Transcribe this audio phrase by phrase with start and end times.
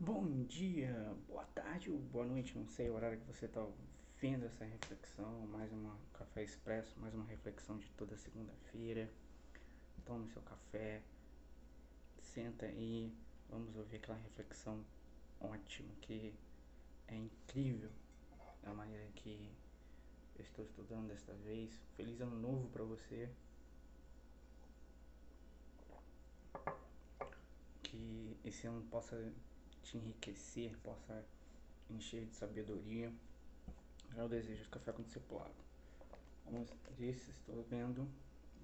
[0.00, 3.66] Bom dia, boa tarde ou boa noite, não sei o horário que você está
[4.20, 9.10] vendo essa reflexão, mais uma café expresso, mais uma reflexão de toda segunda-feira.
[10.06, 11.02] Tome seu café,
[12.20, 13.12] senta aí,
[13.50, 14.84] vamos ouvir aquela reflexão
[15.40, 16.32] ótima que
[17.08, 17.90] é incrível
[18.62, 19.50] a maneira que
[20.36, 21.72] eu estou estudando desta vez.
[21.96, 23.28] Feliz ano novo para você.
[27.82, 29.32] Que esse ano possa
[29.88, 31.24] te enriquecer, possa
[31.88, 33.10] encher de sabedoria.
[34.16, 35.54] É o desejo de café com discipulado.
[36.44, 36.66] Como
[36.98, 38.06] disse, estou vendo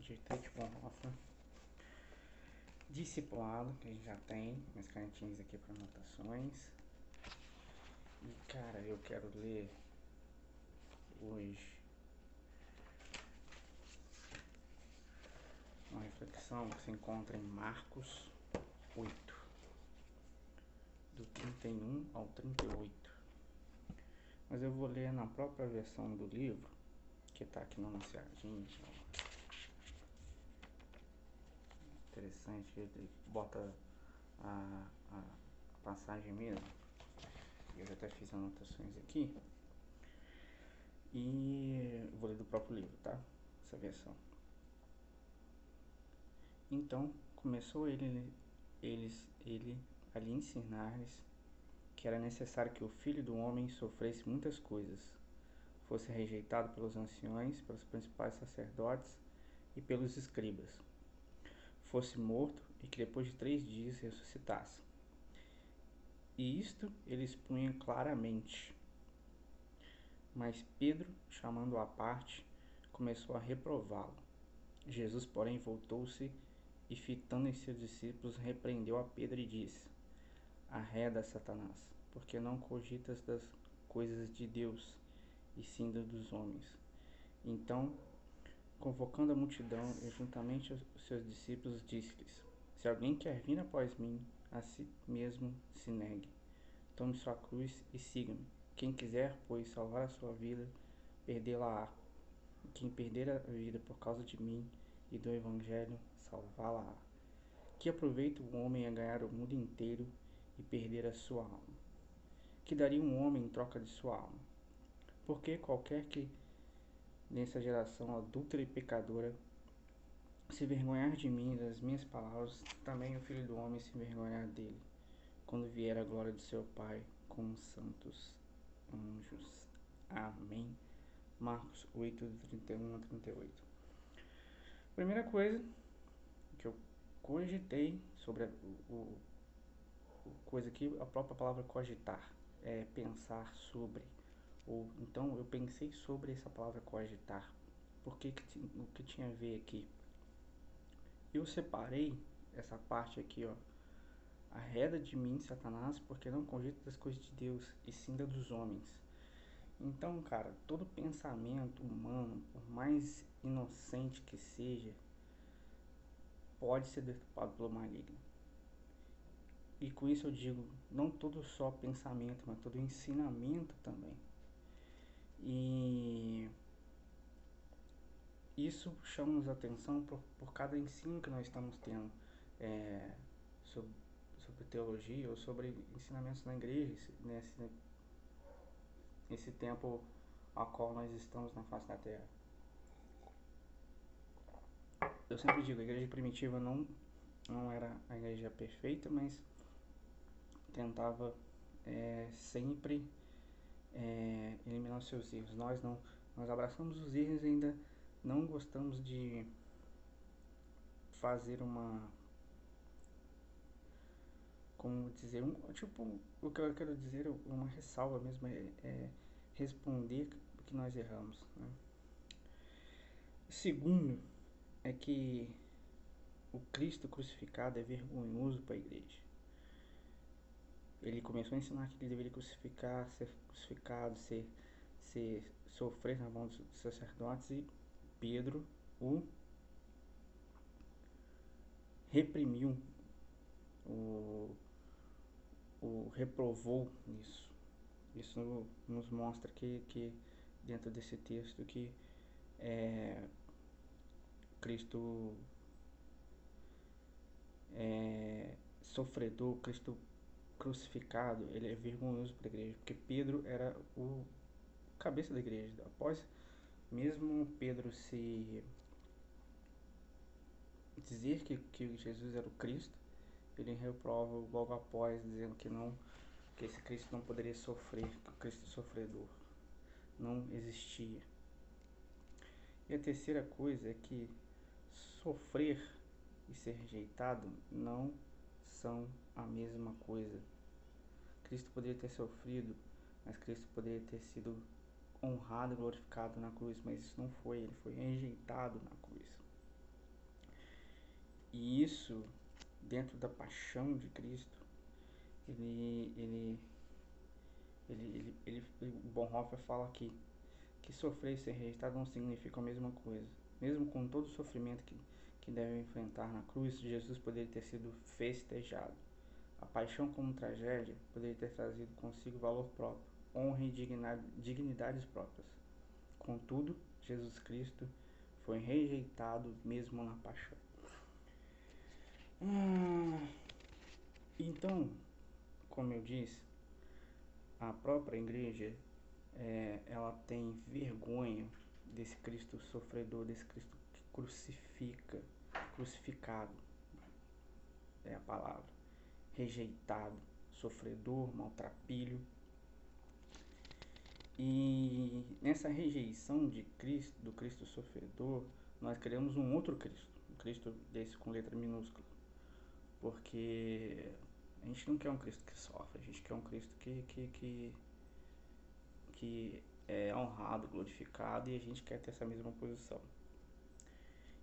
[0.01, 1.11] de Tate Bonhoeffer.
[2.91, 6.71] Discipulado, que a gente já tem, minhas canetinhas aqui para anotações.
[8.23, 9.71] E cara, eu quero ler
[11.23, 11.75] hoje
[15.91, 18.31] uma reflexão que se encontra em Marcos
[18.97, 19.24] 8
[21.17, 23.11] do 31 ao 38.
[24.51, 26.69] Mas eu vou ler na própria versão do livro,
[27.35, 28.67] que está aqui no anunciadinho.
[32.11, 33.75] Interessante, ele bota
[34.43, 35.23] a, a
[35.83, 36.65] passagem mesmo.
[37.77, 39.35] Eu já até fiz anotações aqui.
[41.13, 43.19] E vou ler do próprio livro, tá?
[43.67, 44.15] Essa versão.
[46.71, 48.33] Então começou ele,
[48.83, 49.77] eles, ele
[50.15, 51.25] a lhe ensinar-lhes
[51.97, 55.01] que era necessário que o filho do homem sofresse muitas coisas,
[55.89, 59.19] fosse rejeitado pelos anciões, pelos principais sacerdotes
[59.75, 60.69] e pelos escribas,
[61.87, 64.83] fosse morto e que depois de três dias ressuscitasse.
[66.37, 68.75] E isto ele expunha claramente.
[70.35, 72.45] Mas Pedro, chamando-o à parte,
[72.93, 74.15] começou a reprová-lo.
[74.87, 76.31] Jesus, porém, voltou-se
[76.91, 79.94] e, fitando em seus discípulos, repreendeu a Pedro e disse:
[80.75, 83.41] arreda Satanás, porque não cogitas das
[83.89, 84.93] coisas de Deus,
[85.57, 86.65] e sim dos homens.
[87.45, 87.93] Então,
[88.81, 92.43] convocando a multidão e juntamente os seus discípulos, disse-lhes:
[92.77, 94.21] Se alguém quer vir após mim,
[94.51, 96.29] a si mesmo se negue.
[96.97, 98.45] Tome sua cruz e siga-me.
[98.75, 100.67] Quem quiser, pois, salvar a sua vida,
[101.25, 101.89] perdê-la-á.
[102.73, 104.69] Quem perder a vida por causa de mim
[105.13, 106.95] e do Evangelho, salvá-la-á.
[107.79, 110.05] Que aproveita o homem a ganhar o mundo inteiro
[110.59, 111.75] e perder a sua alma.
[112.65, 114.39] Que daria um homem em troca de sua alma?
[115.27, 116.29] Porque qualquer que
[117.31, 119.35] nessa geração adúltera e pecadora
[120.51, 124.47] se vergonhar de mim e das minhas palavras, também o Filho do Homem se vergonhar
[124.49, 124.79] dele,
[125.47, 128.33] quando vier a glória de seu Pai com os santos
[128.93, 129.67] anjos.
[130.11, 130.69] Amém.
[131.41, 133.51] Marcos 8, 31 a 38.
[134.95, 135.61] Primeira coisa
[136.59, 136.75] que eu
[137.21, 138.45] cogitei sobre
[138.89, 139.09] o,
[140.47, 142.33] coisa que a própria palavra cogitar
[142.63, 144.03] é pensar sobre.
[144.67, 147.51] Ou então eu pensei sobre essa palavra cogitar.
[148.03, 149.87] Por que, que o que tinha a ver aqui?
[151.33, 152.17] Eu separei
[152.55, 153.55] essa parte aqui, ó.
[154.53, 158.51] Arreda de mim, Satanás, porque não cogito das coisas de Deus, e sim da dos
[158.51, 158.95] homens.
[159.81, 164.93] Então, cara, todo pensamento humano, por mais inocente que seja,
[166.61, 168.17] pode ser deturpado pelo maligno.
[169.81, 174.17] E com isso eu digo, não todo só pensamento, mas todo ensinamento também.
[175.41, 176.49] E
[178.57, 182.11] isso chama-nos atenção por, por cada ensino que nós estamos tendo
[182.61, 183.11] é,
[183.65, 183.91] sobre,
[184.39, 187.71] sobre teologia ou sobre ensinamentos na igreja, nesse,
[189.29, 190.01] nesse tempo
[190.55, 192.25] a qual nós estamos na face da terra.
[195.29, 196.87] Eu sempre digo, a igreja primitiva não,
[197.49, 199.43] não era a igreja perfeita, mas
[200.75, 201.35] tentava
[201.87, 203.09] é, sempre
[203.95, 205.55] é, eliminar os seus erros.
[205.57, 205.97] Nós não,
[206.37, 207.75] nós abraçamos os erros e ainda
[208.23, 209.47] não gostamos de
[211.21, 212.03] fazer uma
[214.77, 219.09] como dizer um tipo o que eu quero dizer uma ressalva mesmo é, é
[219.55, 220.29] responder
[220.67, 221.67] que nós erramos né?
[223.49, 224.19] segundo
[224.83, 225.49] é que
[226.53, 229.24] o Cristo crucificado é vergonhoso para a igreja
[231.05, 234.49] ele começou a ensinar que ele deveria crucificar, ser crucificado, ser,
[235.03, 237.65] ser sofrer na mão dos sacerdotes e
[238.19, 238.65] Pedro
[238.99, 239.23] o
[242.11, 242.77] reprimiu,
[243.85, 244.51] o,
[245.83, 247.51] o reprovou nisso.
[248.15, 250.13] Isso nos mostra que, que
[250.63, 251.91] dentro desse texto que
[252.61, 253.21] é,
[254.61, 255.35] Cristo
[257.75, 259.99] é, sofredor, Cristo
[260.59, 264.25] crucificado, ele é vergonhoso para a igreja, porque Pedro era o
[264.99, 265.83] cabeça da igreja.
[265.85, 266.19] Após
[266.91, 268.63] mesmo Pedro se
[271.07, 272.95] dizer que, que Jesus era o Cristo,
[273.59, 275.93] ele reprova logo após, dizendo que não,
[276.57, 279.27] que esse Cristo não poderia sofrer, que o Cristo sofredor
[280.19, 281.21] não existia.
[282.89, 284.29] E a terceira coisa é que
[284.95, 285.83] sofrer
[286.49, 288.13] e ser rejeitado não
[288.69, 290.41] são a mesma coisa.
[291.45, 292.75] Cristo poderia ter sofrido,
[293.25, 294.57] mas Cristo poderia ter sido
[295.23, 299.27] honrado e glorificado na cruz, mas isso não foi, ele foi rejeitado na cruz.
[301.53, 302.25] E isso,
[302.83, 304.67] dentro da paixão de Cristo,
[305.49, 306.59] ele, ele,
[307.89, 310.11] ele, ele, ele Bonhoeffer fala aqui
[310.83, 313.27] que sofrer e ser rejeitado não significa a mesma coisa.
[313.61, 314.97] Mesmo com todo o sofrimento que,
[315.41, 318.93] que deve enfrentar na cruz, Jesus poderia ter sido festejado.
[319.65, 323.03] A paixão como tragédia poderia ter trazido consigo valor próprio,
[323.35, 323.71] honra e
[324.37, 325.47] dignidades próprias.
[326.19, 326.77] Contudo,
[327.07, 327.89] Jesus Cristo
[328.45, 330.57] foi rejeitado mesmo na paixão.
[332.43, 333.27] Ah,
[334.39, 334.91] então,
[335.71, 336.39] como eu disse,
[337.59, 338.71] a própria igreja
[339.35, 341.49] é, ela tem vergonha
[341.87, 345.23] desse Cristo sofredor, desse Cristo que crucifica,
[345.75, 346.53] crucificado
[348.05, 348.74] é a palavra,
[349.37, 350.17] rejeitado,
[350.53, 352.21] sofredor, maltrapilho.
[354.39, 358.45] E nessa rejeição de Cristo, do Cristo sofredor,
[358.81, 362.05] nós criamos um outro Cristo, um Cristo desse com letra minúscula.
[363.01, 364.13] Porque
[364.63, 367.29] a gente não quer um Cristo que sofre, a gente quer um Cristo que, que,
[367.35, 367.75] que
[369.15, 373.01] que é honrado, glorificado e a gente quer ter essa mesma posição.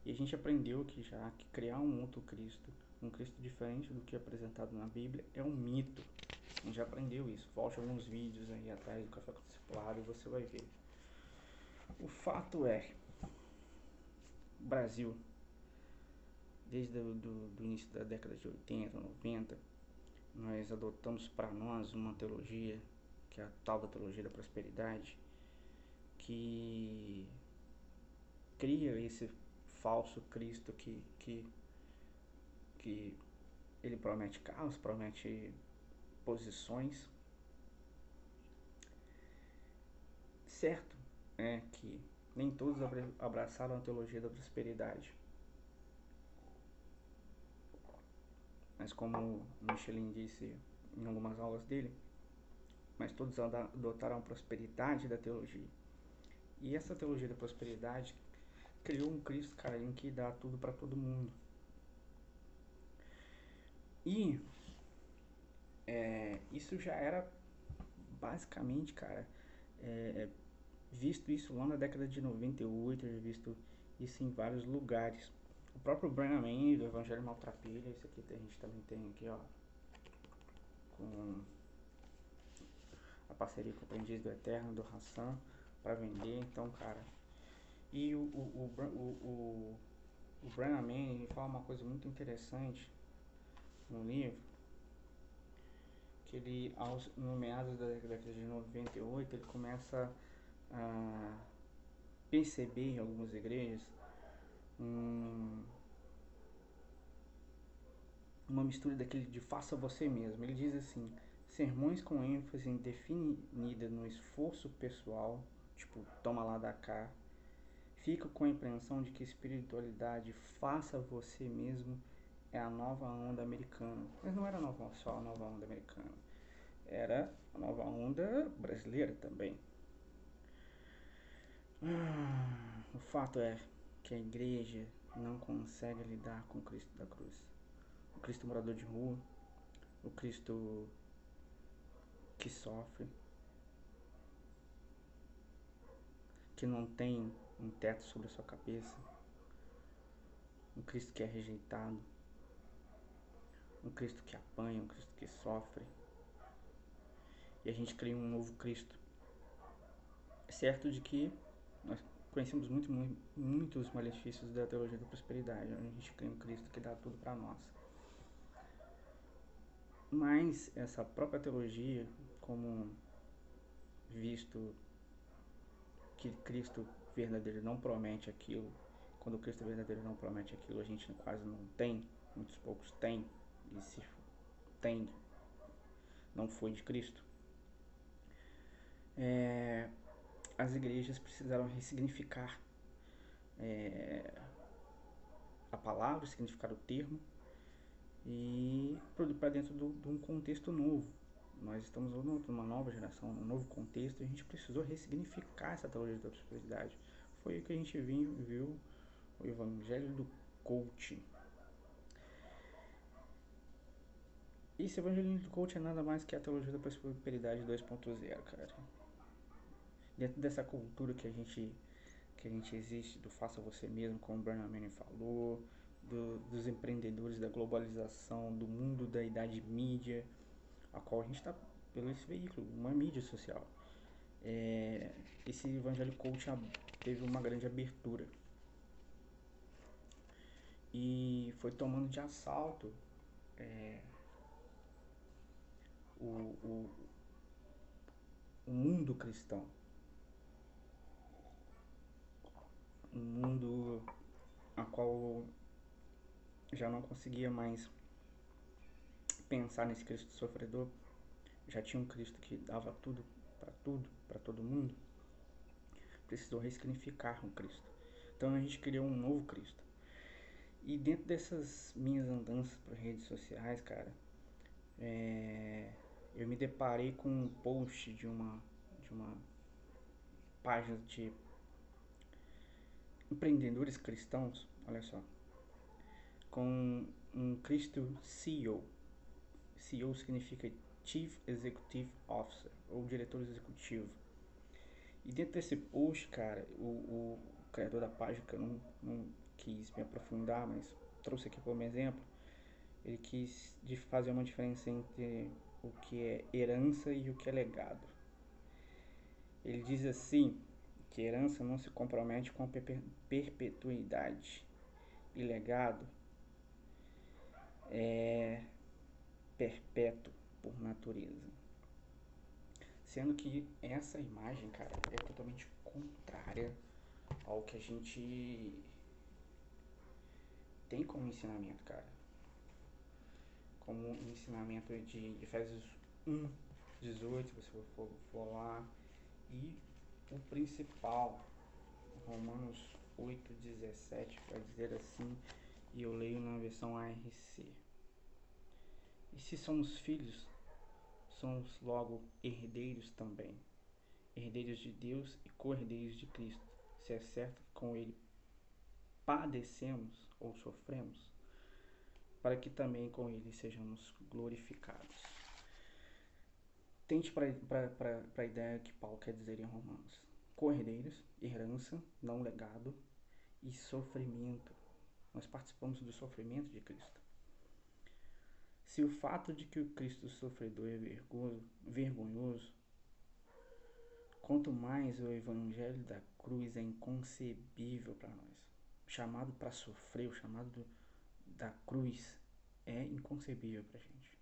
[0.06, 2.72] E a gente aprendeu que já que criar um outro Cristo,
[3.02, 6.04] um Cristo diferente do que é apresentado na Bíblia, é um mito.
[6.62, 7.50] A gente já aprendeu isso.
[7.56, 9.32] Volte alguns vídeos aí atrás do Café
[9.68, 10.68] com e você vai ver.
[12.00, 12.92] O fato é,
[14.60, 15.16] Brasil,
[16.68, 19.58] desde o do, do início da década de 80, 90,
[20.36, 22.80] nós adotamos para nós uma teologia
[23.32, 25.18] que é a tal da teologia da prosperidade,
[26.18, 27.26] que
[28.60, 29.30] cria esse
[29.82, 31.46] falso Cristo que, que,
[32.82, 33.16] que
[33.84, 35.54] ele promete carros, promete
[36.26, 37.10] posições.
[40.48, 40.96] Certo
[41.38, 42.02] é que
[42.36, 42.82] nem todos
[43.20, 45.14] abraçaram a teologia da prosperidade.
[48.78, 50.56] Mas como Michelin disse
[50.98, 51.92] em algumas aulas dele,
[52.98, 55.68] mas todos adotaram a prosperidade da teologia.
[56.62, 58.16] E essa teologia da prosperidade
[58.84, 61.32] criou um Cristo, cara, em que dá tudo para todo mundo.
[64.06, 64.40] E
[65.86, 67.28] é, isso já era
[68.20, 69.28] basicamente, cara,
[69.82, 70.28] é,
[70.92, 73.58] visto isso lá na década de 98, eu já visto
[74.00, 75.32] isso em vários lugares.
[75.76, 76.42] O próprio Brian
[76.78, 79.38] do Evangelho Maltrapilha, isso aqui a gente também tem aqui, ó,
[80.98, 81.42] com
[83.30, 85.38] a parceria com o Aprendiz do Eterno, do Hassan,
[85.82, 86.40] para vender.
[86.42, 87.04] Então, cara.
[87.94, 89.78] E o, o, o,
[90.44, 90.50] o, o
[91.34, 92.90] fala uma coisa muito interessante
[93.92, 94.38] no livro.
[96.28, 100.12] Que ele, aos, no meados da década de 98, ele começa
[100.72, 101.38] a
[102.30, 103.86] perceber em algumas igrejas
[104.80, 105.64] um,
[108.48, 110.44] uma mistura daquele de faça você mesmo.
[110.44, 111.12] Ele diz assim:
[111.50, 115.44] sermões com ênfase definida no esforço pessoal,
[115.76, 117.10] tipo, toma lá da cá,
[117.98, 122.02] fica com a impressão de que espiritualidade faça você mesmo
[122.52, 124.06] é a nova onda americana.
[124.24, 126.12] Mas não era nova, só a nova onda americana.
[126.86, 129.58] Era a nova onda brasileira também.
[131.84, 133.58] Ah, o fato é
[134.04, 137.34] que a igreja não consegue lidar com o Cristo da cruz.
[138.16, 139.18] O Cristo morador de rua,
[140.04, 140.88] o Cristo
[142.38, 143.08] que sofre,
[146.56, 148.96] que não tem um teto sobre a sua cabeça,
[150.76, 152.00] um Cristo que é rejeitado,
[153.84, 155.84] um Cristo que apanha, um Cristo que sofre.
[157.64, 158.96] E a gente cria um novo Cristo.
[160.48, 161.32] É certo de que
[161.84, 162.00] nós
[162.32, 165.72] conhecemos muito, muito, muitos malefícios da teologia da prosperidade.
[165.74, 167.58] A gente cria um Cristo que dá tudo para nós.
[170.12, 172.06] Mas essa própria teologia
[172.42, 172.90] como
[174.10, 174.76] visto
[176.18, 176.86] que Cristo
[177.16, 178.70] verdadeiro não promete aquilo,
[179.20, 182.04] quando o Cristo verdadeiro não promete aquilo, a gente quase não tem,
[182.36, 183.26] muitos poucos têm,
[183.76, 184.02] e se
[184.80, 185.10] tem,
[186.36, 187.24] não foi de Cristo.
[189.18, 189.90] É,
[190.58, 192.60] as igrejas precisaram ressignificar
[193.60, 194.34] é,
[195.72, 197.20] a palavra, significar o termo
[198.26, 198.98] e
[199.40, 201.06] para dentro de um contexto novo.
[201.62, 202.12] Nós estamos
[202.48, 206.98] numa nova geração, num novo contexto, e a gente precisou ressignificar essa teologia da prosperidade.
[207.44, 208.76] Foi o que a gente viu, viu
[209.40, 210.28] o Evangelho do
[210.64, 211.22] Coaching.
[214.86, 218.68] Esse Evangelho do Coaching é nada mais que a teologia da prosperidade 2.0, cara.
[220.18, 221.72] Dentro dessa cultura que a gente
[222.38, 225.62] que a gente existe, do faça você mesmo, como o Bernard Manning falou,
[226.02, 230.26] do, dos empreendedores, da globalização, do mundo da idade mídia,
[230.92, 231.54] a qual a gente está
[231.94, 233.64] pelo esse veículo, uma mídia social.
[234.44, 235.12] É,
[235.46, 236.48] esse Evangelho Coach
[237.04, 238.26] teve uma grande abertura
[240.92, 242.92] e foi tomando de assalto
[243.60, 244.00] é,
[246.22, 246.90] o, o,
[248.68, 249.66] o mundo cristão.
[253.14, 254.02] Um mundo
[254.78, 255.44] a qual
[256.72, 257.90] já não conseguia mais
[259.50, 260.88] pensar nesse Cristo sofredor.
[261.68, 263.26] Já tinha um Cristo que dava tudo
[263.60, 264.96] para tudo, para todo mundo.
[266.28, 267.84] Precisou ressignificar um Cristo.
[268.38, 269.84] Então a gente criou um novo Cristo.
[270.84, 274.12] E dentro dessas minhas andanças para redes sociais, cara,
[274.98, 275.92] é,
[276.36, 278.62] eu me deparei com um post de uma,
[279.04, 279.38] de uma
[280.64, 281.32] página de
[283.30, 285.22] empreendedores cristãos, olha só,
[286.50, 288.84] com um Cristo CEO.
[289.78, 290.72] CEO significa
[291.06, 294.10] Chief Executive Officer, ou diretor executivo.
[295.26, 297.40] E dentro desse post, cara, o, o
[297.72, 299.26] criador da página, que eu não, não
[299.58, 302.22] quis me aprofundar, mas trouxe aqui como exemplo,
[303.06, 303.76] ele quis
[304.10, 305.50] fazer uma diferença entre
[305.84, 308.08] o que é herança e o que é legado.
[309.64, 310.60] Ele diz assim
[311.12, 312.70] que herança não se compromete com a
[313.28, 314.66] perpetuidade
[315.36, 316.06] e legado
[317.90, 318.64] é
[319.58, 321.52] perpétuo por natureza.
[323.06, 326.72] Sendo que essa imagem, cara, é totalmente contrária
[327.46, 328.74] ao que a gente
[330.88, 332.06] tem como ensinamento, cara.
[333.82, 335.84] Como ensinamento de Efésios
[336.26, 336.50] 1,
[337.02, 338.88] 18, se você for, for lá.
[339.52, 339.78] E
[340.30, 341.46] o principal,
[342.26, 345.38] Romanos 8, 17, vai dizer assim,
[345.94, 347.60] e eu leio na versão ARC.
[349.34, 350.48] E se somos filhos,
[351.28, 353.60] somos logo herdeiros também,
[354.36, 356.66] herdeiros de Deus e co-herdeiros de Cristo,
[357.02, 358.16] se é certo que com Ele
[359.26, 361.30] padecemos ou sofremos,
[362.42, 365.24] para que também com Ele sejamos glorificados.
[367.08, 367.48] Tente para
[368.38, 370.22] a ideia que Paulo quer dizer em Romanos:
[370.56, 372.96] co-herdeiros, herança, não legado,
[373.62, 374.72] e sofrimento.
[375.34, 377.22] Nós participamos do sofrimento de Cristo.
[378.86, 382.74] Se o fato de que o Cristo sofredor é vergonhoso, vergonhoso
[384.42, 388.52] quanto mais o evangelho da cruz é inconcebível para nós.
[389.08, 390.86] Chamado para sofrer, o chamado do,
[391.58, 392.38] da cruz
[392.86, 394.40] é inconcebível para a gente.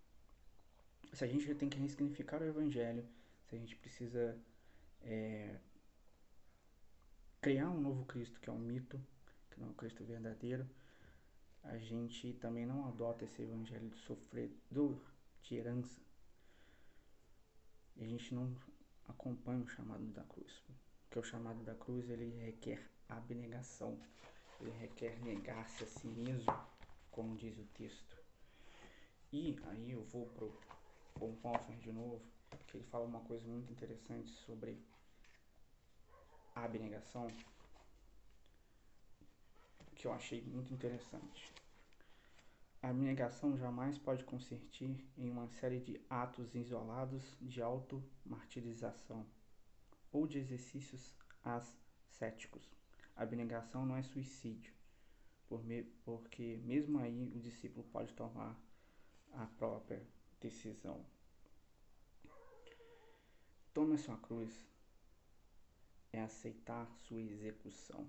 [1.13, 3.05] Se a gente tem que ressignificar o evangelho,
[3.47, 4.37] se a gente precisa
[5.01, 5.55] é,
[7.41, 8.99] criar um novo Cristo, que é um mito,
[9.49, 10.67] que não é o Cristo verdadeiro,
[11.63, 14.97] a gente também não adota esse evangelho de sofredor,
[15.43, 15.99] de herança.
[17.97, 18.55] E a gente não
[19.07, 20.61] acompanha o chamado da cruz.
[21.03, 23.99] Porque o chamado da cruz ele requer abnegação.
[24.61, 26.53] Ele requer negar-se a si mesmo,
[27.39, 28.17] diz o texto.
[29.31, 30.53] E aí eu vou pro
[31.17, 32.21] Bonhoeffer de novo,
[32.67, 34.77] que ele fala uma coisa muito interessante sobre
[36.53, 37.27] a abnegação
[39.95, 41.53] que eu achei muito interessante.
[42.81, 49.25] A abnegação jamais pode consistir em uma série de atos isolados de auto-martirização
[50.11, 52.63] ou de exercícios ascéticos.
[53.15, 54.73] A abnegação não é suicídio,
[56.03, 58.59] porque mesmo aí o discípulo pode tomar
[59.33, 60.05] a própria
[60.39, 61.05] decisão.
[63.73, 64.69] Tome a sua cruz
[66.11, 68.07] é aceitar sua execução,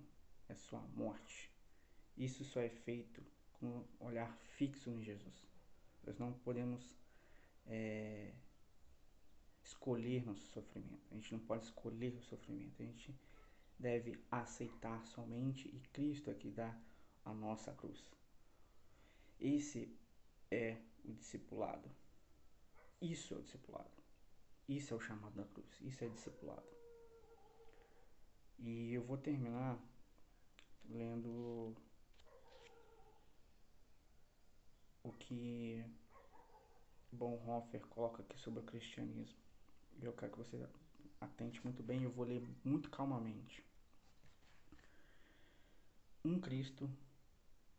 [0.48, 1.50] é sua morte.
[2.16, 5.46] Isso só é feito com um olhar fixo em Jesus.
[6.04, 6.96] Nós não podemos
[7.66, 8.32] é,
[9.62, 11.06] escolher nosso sofrimento.
[11.10, 12.82] A gente não pode escolher o sofrimento.
[12.82, 13.14] A gente
[13.78, 16.76] deve aceitar somente e Cristo é que dá
[17.24, 18.02] a nossa cruz.
[19.38, 19.96] Esse
[20.50, 21.90] é o discipulado.
[23.00, 23.90] Isso é o discipulado.
[24.68, 25.80] Isso é o chamado da cruz.
[25.80, 26.68] Isso é discipulado.
[28.58, 29.78] E eu vou terminar
[30.84, 31.74] lendo
[35.02, 35.84] o que
[37.10, 39.38] Bonhoeffer coloca aqui sobre o cristianismo.
[40.00, 40.68] Eu quero que você
[41.20, 43.64] atente muito bem, eu vou ler muito calmamente.
[46.24, 46.90] Um Cristo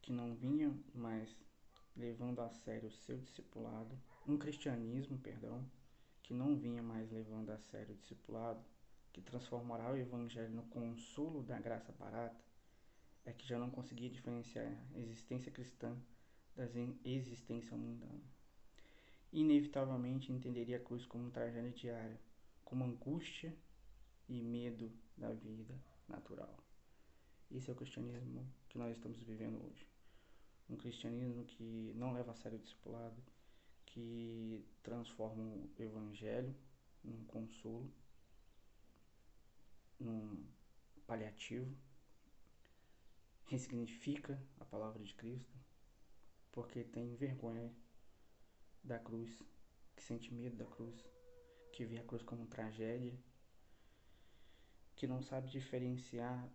[0.01, 1.35] que não vinha mais
[1.95, 5.69] levando a sério o seu discipulado, um cristianismo, perdão,
[6.23, 8.63] que não vinha mais levando a sério o discipulado,
[9.11, 12.43] que transformará o evangelho no consolo da graça barata,
[13.25, 15.95] é que já não conseguia diferenciar a existência cristã
[16.55, 16.65] da
[17.03, 18.23] existência mundana.
[19.31, 22.19] Inevitavelmente entenderia a cruz como tragédia diária,
[22.63, 23.55] como angústia
[24.27, 25.77] e medo da vida
[26.07, 26.57] natural.
[27.49, 29.90] Esse é o cristianismo que nós estamos vivendo hoje.
[30.69, 33.21] Um cristianismo que não leva a sério o discipulado,
[33.85, 36.55] que transforma o evangelho
[37.03, 37.91] num consolo,
[39.99, 40.45] num
[41.05, 41.75] paliativo,
[43.45, 45.59] ressignifica a palavra de Cristo,
[46.51, 47.69] porque tem vergonha
[48.83, 49.43] da cruz,
[49.95, 51.05] que sente medo da cruz,
[51.73, 53.13] que vê a cruz como tragédia,
[54.95, 56.49] que não sabe diferenciar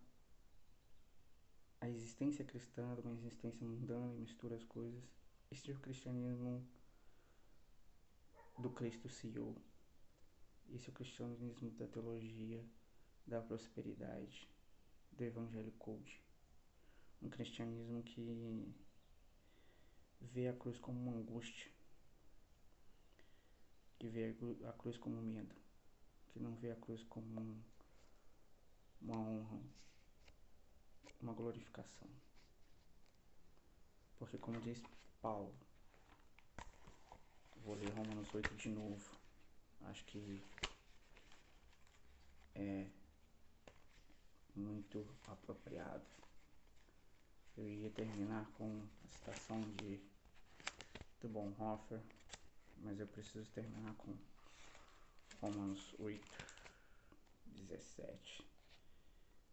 [1.79, 5.03] a existência cristã de uma existência mundana e mistura as coisas.
[5.51, 6.65] Este é o cristianismo
[8.57, 9.55] do Cristo CEO.
[10.69, 12.65] Esse é o cristianismo da teologia,
[13.25, 14.49] da prosperidade,
[15.11, 16.21] do evangelho coach.
[17.21, 18.73] Um cristianismo que
[20.19, 21.71] vê a cruz como uma angústia,
[23.99, 24.35] que vê
[24.67, 25.55] a cruz como medo,
[26.27, 27.61] que não vê a cruz como um,
[29.01, 29.61] uma honra,
[31.27, 32.07] uma glorificação.
[34.17, 34.81] Porque, como diz
[35.21, 35.53] Paulo,
[37.65, 39.11] vou ler Romanos 8 de novo.
[39.81, 40.41] Acho que
[42.55, 42.87] é
[44.55, 46.05] muito apropriado.
[47.57, 49.99] Eu ia terminar com a citação de
[51.19, 51.99] do Bonhoeffer,
[52.77, 54.15] mas eu preciso terminar com
[55.41, 56.23] Romanos 8,
[57.47, 58.45] 17.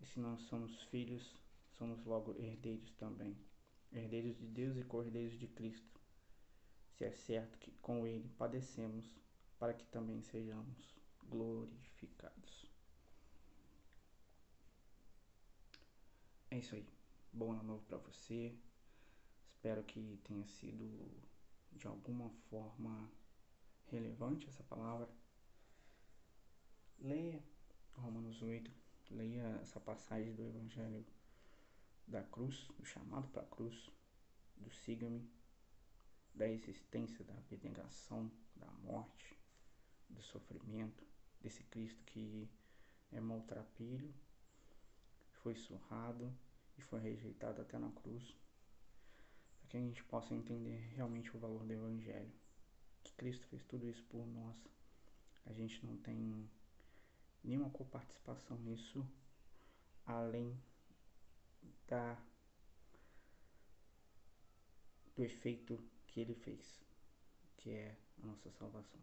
[0.01, 1.44] E se nós somos filhos,
[1.79, 3.37] somos logo herdeiros também,
[3.93, 6.01] herdeiros de Deus e cordeiros de Cristo,
[6.93, 9.05] se é certo que com Ele padecemos,
[9.59, 10.95] para que também sejamos
[11.29, 12.71] glorificados.
[16.51, 16.87] É isso aí.
[17.33, 18.55] Bom ano novo para você.
[19.49, 21.11] Espero que tenha sido
[21.73, 23.11] de alguma forma
[23.87, 25.09] relevante essa palavra.
[26.99, 27.43] Leia
[27.95, 28.71] Romanos 8,
[29.11, 31.05] leia essa passagem do Evangelho
[32.07, 33.91] da cruz, do chamado para a cruz,
[34.57, 35.29] do siga-me,
[36.35, 39.39] da existência, da abnegação, da morte,
[40.09, 41.05] do sofrimento,
[41.41, 42.49] desse Cristo que
[43.13, 44.13] é maltrapilho,
[45.43, 46.35] foi surrado
[46.77, 48.35] e foi rejeitado até na cruz,
[49.59, 52.33] para que a gente possa entender realmente o valor do Evangelho.
[53.03, 54.57] Que Cristo fez tudo isso por nós.
[55.45, 56.49] A gente não tem
[57.43, 59.07] nenhuma coparticipação nisso,
[60.07, 60.59] além
[61.87, 62.17] da
[65.17, 66.81] do efeito que ele fez,
[67.57, 69.01] que é a nossa salvação.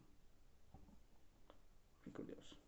[2.02, 2.58] Fique com Deus.